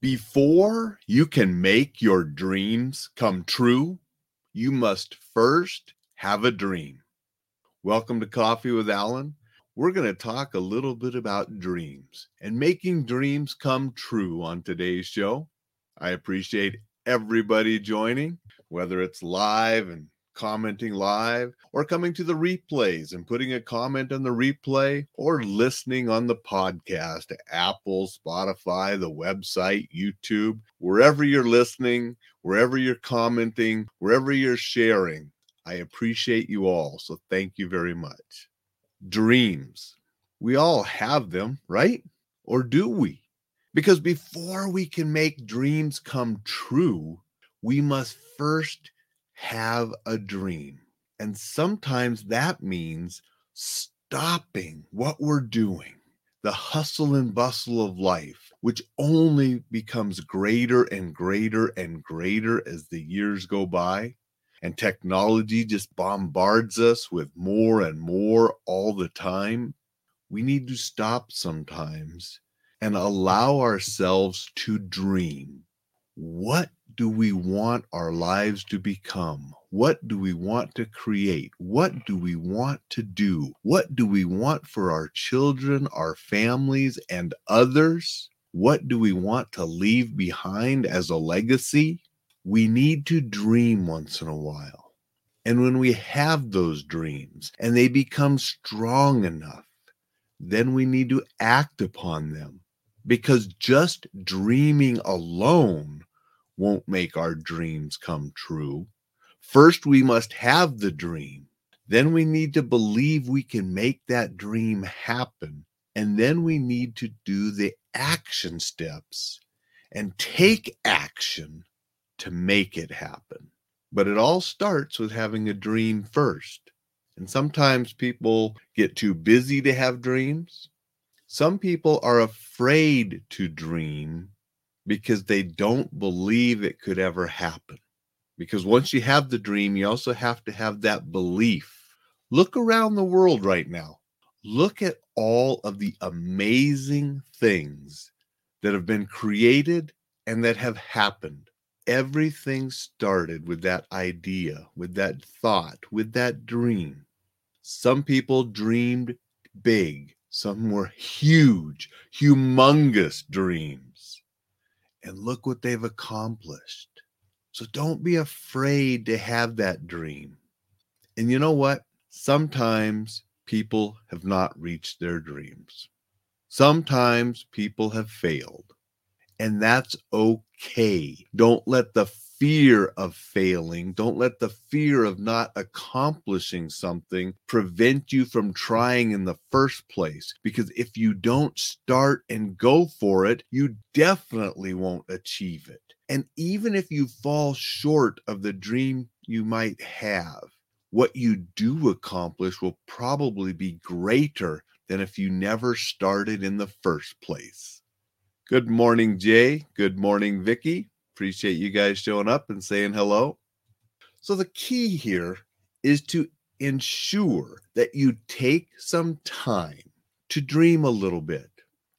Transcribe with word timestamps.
Before 0.00 1.00
you 1.08 1.26
can 1.26 1.60
make 1.60 2.00
your 2.00 2.22
dreams 2.22 3.10
come 3.16 3.42
true, 3.42 3.98
you 4.52 4.70
must 4.70 5.16
first 5.34 5.92
have 6.14 6.44
a 6.44 6.52
dream. 6.52 7.02
Welcome 7.82 8.20
to 8.20 8.26
Coffee 8.26 8.70
with 8.70 8.88
Alain. 8.88 9.34
We're 9.74 9.90
going 9.90 10.06
to 10.06 10.14
talk 10.14 10.54
a 10.54 10.60
little 10.60 10.94
bit 10.94 11.16
about 11.16 11.58
dreams 11.58 12.28
and 12.40 12.56
making 12.56 13.06
dreams 13.06 13.54
come 13.54 13.92
true 13.96 14.40
on 14.40 14.62
today's 14.62 15.06
show. 15.06 15.48
I 15.98 16.10
appreciate 16.10 16.76
everybody 17.04 17.80
joining, 17.80 18.38
whether 18.68 19.02
it's 19.02 19.24
live 19.24 19.88
and 19.88 20.06
commenting 20.38 20.94
live, 20.94 21.52
or 21.72 21.84
coming 21.84 22.14
to 22.14 22.22
the 22.22 22.32
replays 22.32 23.12
and 23.12 23.26
putting 23.26 23.54
a 23.54 23.60
comment 23.60 24.12
on 24.12 24.22
the 24.22 24.30
replay, 24.30 25.04
or 25.14 25.42
listening 25.42 26.08
on 26.08 26.28
the 26.28 26.36
podcast, 26.36 27.32
Apple, 27.50 28.08
Spotify, 28.08 28.98
the 28.98 29.10
website, 29.10 29.88
YouTube, 29.92 30.60
wherever 30.78 31.24
you're 31.24 31.44
listening, 31.44 32.16
wherever 32.42 32.78
you're 32.78 32.94
commenting, 32.94 33.88
wherever 33.98 34.30
you're 34.30 34.56
sharing. 34.56 35.30
I 35.66 35.74
appreciate 35.74 36.48
you 36.48 36.66
all. 36.66 36.98
So 37.00 37.18
thank 37.28 37.54
you 37.56 37.68
very 37.68 37.94
much. 37.94 38.48
Dreams. 39.08 39.96
We 40.40 40.54
all 40.54 40.84
have 40.84 41.30
them, 41.30 41.58
right? 41.66 42.02
Or 42.44 42.62
do 42.62 42.88
we? 42.88 43.20
Because 43.74 44.00
before 44.00 44.70
we 44.70 44.86
can 44.86 45.12
make 45.12 45.46
dreams 45.46 45.98
come 45.98 46.40
true, 46.44 47.20
we 47.60 47.80
must 47.80 48.16
first 48.38 48.92
have 49.38 49.94
a 50.04 50.18
dream. 50.18 50.80
And 51.20 51.36
sometimes 51.38 52.24
that 52.24 52.60
means 52.60 53.22
stopping 53.54 54.84
what 54.90 55.20
we're 55.20 55.40
doing, 55.40 55.94
the 56.42 56.50
hustle 56.50 57.14
and 57.14 57.32
bustle 57.32 57.84
of 57.84 58.00
life, 58.00 58.50
which 58.62 58.82
only 58.98 59.62
becomes 59.70 60.18
greater 60.18 60.82
and 60.84 61.14
greater 61.14 61.68
and 61.76 62.02
greater 62.02 62.66
as 62.66 62.88
the 62.88 63.00
years 63.00 63.46
go 63.46 63.64
by. 63.64 64.16
And 64.60 64.76
technology 64.76 65.64
just 65.64 65.94
bombards 65.94 66.80
us 66.80 67.12
with 67.12 67.30
more 67.36 67.82
and 67.82 68.00
more 68.00 68.56
all 68.66 68.92
the 68.92 69.08
time. 69.08 69.74
We 70.28 70.42
need 70.42 70.66
to 70.66 70.76
stop 70.76 71.30
sometimes 71.30 72.40
and 72.80 72.96
allow 72.96 73.60
ourselves 73.60 74.50
to 74.56 74.78
dream. 74.80 75.62
What 76.20 76.70
do 76.96 77.08
we 77.08 77.30
want 77.30 77.84
our 77.92 78.12
lives 78.12 78.64
to 78.64 78.80
become? 78.80 79.54
What 79.70 80.08
do 80.08 80.18
we 80.18 80.32
want 80.32 80.74
to 80.74 80.84
create? 80.84 81.52
What 81.58 82.06
do 82.06 82.16
we 82.16 82.34
want 82.34 82.80
to 82.90 83.04
do? 83.04 83.52
What 83.62 83.94
do 83.94 84.04
we 84.04 84.24
want 84.24 84.66
for 84.66 84.90
our 84.90 85.10
children, 85.14 85.86
our 85.92 86.16
families, 86.16 86.98
and 87.08 87.34
others? 87.46 88.30
What 88.50 88.88
do 88.88 88.98
we 88.98 89.12
want 89.12 89.52
to 89.52 89.64
leave 89.64 90.16
behind 90.16 90.86
as 90.86 91.08
a 91.08 91.16
legacy? 91.16 92.02
We 92.42 92.66
need 92.66 93.06
to 93.06 93.20
dream 93.20 93.86
once 93.86 94.20
in 94.20 94.26
a 94.26 94.36
while. 94.36 94.94
And 95.44 95.62
when 95.62 95.78
we 95.78 95.92
have 95.92 96.50
those 96.50 96.82
dreams 96.82 97.52
and 97.60 97.76
they 97.76 97.86
become 97.86 98.38
strong 98.38 99.24
enough, 99.24 99.66
then 100.40 100.74
we 100.74 100.84
need 100.84 101.10
to 101.10 101.22
act 101.38 101.80
upon 101.80 102.32
them. 102.32 102.58
Because 103.06 103.46
just 103.46 104.08
dreaming 104.24 104.98
alone 105.04 106.02
won't 106.58 106.86
make 106.88 107.16
our 107.16 107.34
dreams 107.34 107.96
come 107.96 108.32
true. 108.34 108.86
First, 109.40 109.86
we 109.86 110.02
must 110.02 110.32
have 110.34 110.78
the 110.78 110.92
dream. 110.92 111.46
Then 111.86 112.12
we 112.12 112.24
need 112.24 112.52
to 112.54 112.62
believe 112.62 113.28
we 113.28 113.42
can 113.42 113.72
make 113.72 114.02
that 114.08 114.36
dream 114.36 114.82
happen. 114.82 115.64
And 115.96 116.18
then 116.18 116.42
we 116.42 116.58
need 116.58 116.96
to 116.96 117.10
do 117.24 117.50
the 117.50 117.74
action 117.94 118.60
steps 118.60 119.40
and 119.92 120.16
take 120.18 120.76
action 120.84 121.64
to 122.18 122.30
make 122.30 122.76
it 122.76 122.90
happen. 122.90 123.50
But 123.90 124.06
it 124.06 124.18
all 124.18 124.40
starts 124.40 124.98
with 124.98 125.12
having 125.12 125.48
a 125.48 125.54
dream 125.54 126.02
first. 126.02 126.70
And 127.16 127.28
sometimes 127.28 127.92
people 127.92 128.56
get 128.76 128.96
too 128.96 129.14
busy 129.14 129.62
to 129.62 129.72
have 129.72 130.02
dreams. 130.02 130.68
Some 131.26 131.58
people 131.58 132.00
are 132.02 132.20
afraid 132.20 133.22
to 133.30 133.48
dream 133.48 134.30
because 134.88 135.22
they 135.24 135.42
don't 135.42 135.96
believe 135.98 136.64
it 136.64 136.80
could 136.80 136.98
ever 136.98 137.26
happen. 137.26 137.78
Because 138.38 138.64
once 138.64 138.92
you 138.92 139.02
have 139.02 139.28
the 139.28 139.38
dream, 139.38 139.76
you 139.76 139.86
also 139.86 140.14
have 140.14 140.42
to 140.44 140.52
have 140.52 140.80
that 140.80 141.12
belief. 141.12 141.94
Look 142.30 142.56
around 142.56 142.94
the 142.94 143.04
world 143.04 143.44
right 143.44 143.68
now. 143.68 143.98
Look 144.44 144.80
at 144.80 144.96
all 145.14 145.60
of 145.62 145.78
the 145.78 145.94
amazing 146.00 147.22
things 147.36 148.10
that 148.62 148.72
have 148.72 148.86
been 148.86 149.06
created 149.06 149.92
and 150.26 150.42
that 150.44 150.56
have 150.56 150.78
happened. 150.78 151.50
Everything 151.86 152.70
started 152.70 153.46
with 153.46 153.60
that 153.62 153.86
idea, 153.92 154.68
with 154.74 154.94
that 154.94 155.22
thought, 155.22 155.78
with 155.90 156.12
that 156.12 156.46
dream. 156.46 157.04
Some 157.62 158.02
people 158.02 158.44
dreamed 158.44 159.16
big, 159.62 160.14
some 160.30 160.70
were 160.70 160.92
huge, 160.96 161.90
humongous 162.14 163.24
dreams 163.28 163.87
and 165.04 165.18
look 165.18 165.46
what 165.46 165.62
they've 165.62 165.84
accomplished. 165.84 166.88
So 167.52 167.64
don't 167.72 168.02
be 168.02 168.16
afraid 168.16 169.06
to 169.06 169.18
have 169.18 169.56
that 169.56 169.86
dream. 169.86 170.36
And 171.16 171.30
you 171.30 171.38
know 171.38 171.52
what? 171.52 171.84
Sometimes 172.10 173.24
people 173.46 173.96
have 174.10 174.24
not 174.24 174.58
reached 174.60 175.00
their 175.00 175.20
dreams. 175.20 175.88
Sometimes 176.48 177.46
people 177.50 177.90
have 177.90 178.10
failed, 178.10 178.74
and 179.38 179.62
that's 179.62 179.96
okay. 180.12 181.16
Don't 181.34 181.66
let 181.66 181.94
the 181.94 182.06
fear 182.38 182.92
of 182.96 183.14
failing, 183.14 183.92
don't 183.92 184.16
let 184.16 184.38
the 184.38 184.48
fear 184.48 185.04
of 185.04 185.18
not 185.18 185.50
accomplishing 185.56 186.70
something 186.70 187.34
prevent 187.48 188.12
you 188.12 188.24
from 188.24 188.52
trying 188.52 189.10
in 189.10 189.24
the 189.24 189.38
first 189.50 189.88
place. 189.88 190.32
Because 190.44 190.70
if 190.76 190.96
you 190.96 191.14
don't 191.14 191.58
start 191.58 192.22
and 192.28 192.56
go 192.56 192.86
for 192.86 193.26
it, 193.26 193.42
you 193.50 193.76
definitely 193.92 194.74
won't 194.74 195.04
achieve 195.08 195.68
it. 195.68 195.82
And 196.08 196.24
even 196.36 196.74
if 196.74 196.90
you 196.90 197.08
fall 197.08 197.54
short 197.54 198.20
of 198.26 198.42
the 198.42 198.52
dream 198.52 199.08
you 199.26 199.44
might 199.44 199.80
have, 199.82 200.44
what 200.90 201.14
you 201.14 201.36
do 201.56 201.90
accomplish 201.90 202.62
will 202.62 202.78
probably 202.86 203.52
be 203.52 203.72
greater 203.82 204.62
than 204.88 205.00
if 205.00 205.18
you 205.18 205.28
never 205.28 205.74
started 205.74 206.42
in 206.42 206.56
the 206.56 206.70
first 206.82 207.20
place. 207.20 207.82
Good 208.48 208.70
morning, 208.70 209.18
Jay. 209.18 209.66
Good 209.74 209.98
morning, 209.98 210.42
Vicki. 210.42 210.88
Appreciate 211.14 211.58
you 211.58 211.68
guys 211.68 211.98
showing 211.98 212.28
up 212.28 212.48
and 212.48 212.64
saying 212.64 212.94
hello. 212.94 213.36
So, 214.22 214.34
the 214.34 214.46
key 214.46 214.96
here 214.96 215.36
is 215.82 216.00
to 216.04 216.26
ensure 216.58 217.60
that 217.74 217.94
you 217.94 218.16
take 218.26 218.68
some 218.78 219.20
time 219.22 219.82
to 220.30 220.40
dream 220.40 220.86
a 220.86 220.90
little 220.90 221.20
bit. 221.20 221.50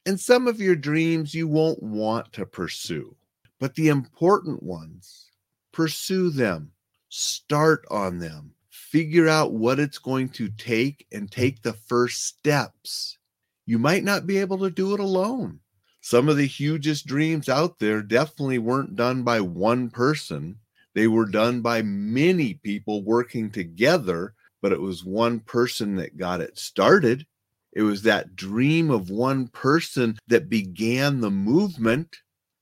And 0.07 0.19
some 0.19 0.47
of 0.47 0.59
your 0.59 0.75
dreams 0.75 1.35
you 1.35 1.47
won't 1.47 1.83
want 1.83 2.33
to 2.33 2.47
pursue, 2.47 3.15
but 3.59 3.75
the 3.75 3.89
important 3.89 4.63
ones, 4.63 5.29
pursue 5.71 6.31
them, 6.31 6.71
start 7.09 7.85
on 7.91 8.17
them, 8.17 8.55
figure 8.71 9.29
out 9.29 9.53
what 9.53 9.79
it's 9.79 9.99
going 9.99 10.29
to 10.29 10.49
take, 10.49 11.05
and 11.11 11.29
take 11.29 11.61
the 11.61 11.73
first 11.73 12.25
steps. 12.25 13.19
You 13.67 13.77
might 13.77 14.03
not 14.03 14.25
be 14.25 14.39
able 14.39 14.57
to 14.57 14.71
do 14.71 14.95
it 14.95 14.99
alone 14.99 15.59
some 16.01 16.29
of 16.29 16.37
the 16.37 16.47
hugest 16.47 17.05
dreams 17.05 17.49
out 17.49 17.79
there 17.79 18.01
definitely 18.01 18.57
weren't 18.57 18.95
done 18.95 19.23
by 19.23 19.41
one 19.41 19.89
person. 19.89 20.57
They 20.95 21.07
were 21.07 21.25
done 21.25 21.61
by 21.61 21.81
many 21.81 22.53
people 22.55 23.03
working 23.03 23.51
together, 23.51 24.33
but 24.61 24.71
it 24.71 24.81
was 24.81 25.03
one 25.03 25.41
person 25.41 25.95
that 25.97 26.17
got 26.17 26.41
it 26.41 26.57
started. 26.57 27.25
It 27.73 27.83
was 27.83 28.01
that 28.03 28.35
dream 28.35 28.89
of 28.89 29.09
one 29.09 29.47
person 29.49 30.17
that 30.27 30.49
began 30.49 31.19
the 31.19 31.31
movement, 31.31 32.17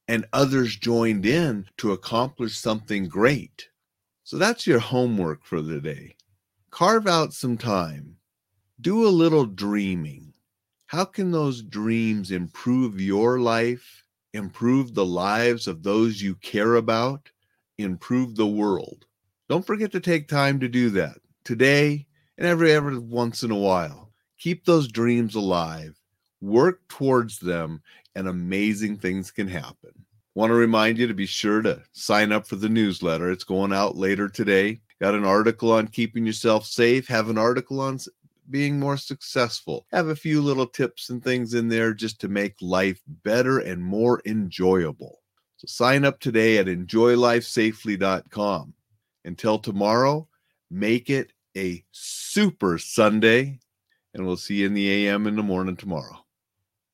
and 0.08 0.26
others 0.34 0.76
joined 0.76 1.26
in 1.26 1.68
to 1.78 1.92
accomplish 1.92 2.58
something 2.58 3.08
great. 3.08 3.70
So 4.24 4.38
that's 4.38 4.68
your 4.68 4.80
homework 4.80 5.46
for 5.46 5.62
the 5.62 5.80
day. 5.80 6.16
Carve 6.72 7.08
out 7.08 7.34
some 7.34 7.58
time, 7.58 8.18
do 8.82 9.08
a 9.08 9.10
little 9.10 9.46
dreaming 9.46 10.27
how 10.88 11.04
can 11.04 11.32
those 11.32 11.62
dreams 11.62 12.32
improve 12.32 13.00
your 13.00 13.40
life, 13.40 14.06
improve 14.34 14.94
the 14.94 15.06
lives 15.06 15.68
of 15.68 15.84
those 15.84 16.22
you 16.22 16.36
care 16.36 16.76
about, 16.76 17.30
improve 17.78 18.36
the 18.36 18.48
world? 18.48 19.06
Don't 19.50 19.68
forget 19.68 19.92
to 19.92 20.00
take 20.00 20.30
time 20.30 20.62
to 20.62 20.70
do 20.70 20.90
that 20.92 21.18
today 21.44 22.08
and 22.38 22.48
every 22.48 22.72
every 22.72 22.98
once 22.98 23.44
in 23.44 23.52
a 23.52 23.56
while. 23.56 24.12
Keep 24.40 24.64
those 24.64 24.88
dreams 24.88 25.36
alive, 25.36 26.00
work 26.40 26.88
towards 26.88 27.38
them, 27.40 27.82
and 28.16 28.30
amazing 28.30 28.98
things 28.98 29.30
can 29.30 29.48
happen. 29.48 29.92
Want 30.36 30.52
to 30.52 30.56
remind 30.56 30.98
you 31.00 31.08
to 31.08 31.14
be 31.14 31.26
sure 31.26 31.62
to 31.64 31.82
sign 31.92 32.32
up 32.32 32.48
for 32.48 32.56
the 32.56 32.70
newsletter. 32.70 33.30
It's 33.30 33.44
going 33.44 33.74
out 33.74 33.98
later 33.98 34.30
today. 34.30 34.80
Got 35.02 35.16
an 35.16 35.26
article 35.26 35.74
on 35.74 35.88
keeping 35.88 36.26
yourself 36.26 36.66
safe, 36.66 37.08
have 37.10 37.30
an 37.30 37.38
article 37.38 37.82
on 37.82 38.00
being 38.50 38.80
more 38.80 38.98
successful. 38.98 39.86
Have 39.92 40.08
a 40.08 40.16
few 40.16 40.42
little 40.42 40.68
tips 40.68 41.10
and 41.10 41.24
things 41.24 41.54
in 41.54 41.68
there 41.68 41.94
just 41.94 42.20
to 42.22 42.28
make 42.28 42.56
life 42.62 43.02
better 43.24 43.60
and 43.60 43.84
more 43.84 44.22
enjoyable. 44.26 45.20
So 45.58 45.68
sign 45.68 46.06
up 46.06 46.20
today 46.20 46.58
at 46.58 46.68
enjoylifesafely.com. 46.68 48.74
Until 49.26 49.60
tomorrow, 49.60 50.28
make 50.70 51.10
it 51.10 51.34
a 51.58 51.84
super 51.92 52.78
Sunday, 52.78 53.60
and 54.14 54.26
we'll 54.26 54.38
see 54.38 54.58
you 54.58 54.68
in 54.68 54.74
the 54.74 55.08
AM 55.08 55.28
in 55.28 55.36
the 55.36 55.44
morning 55.44 55.76
tomorrow. 55.76 56.24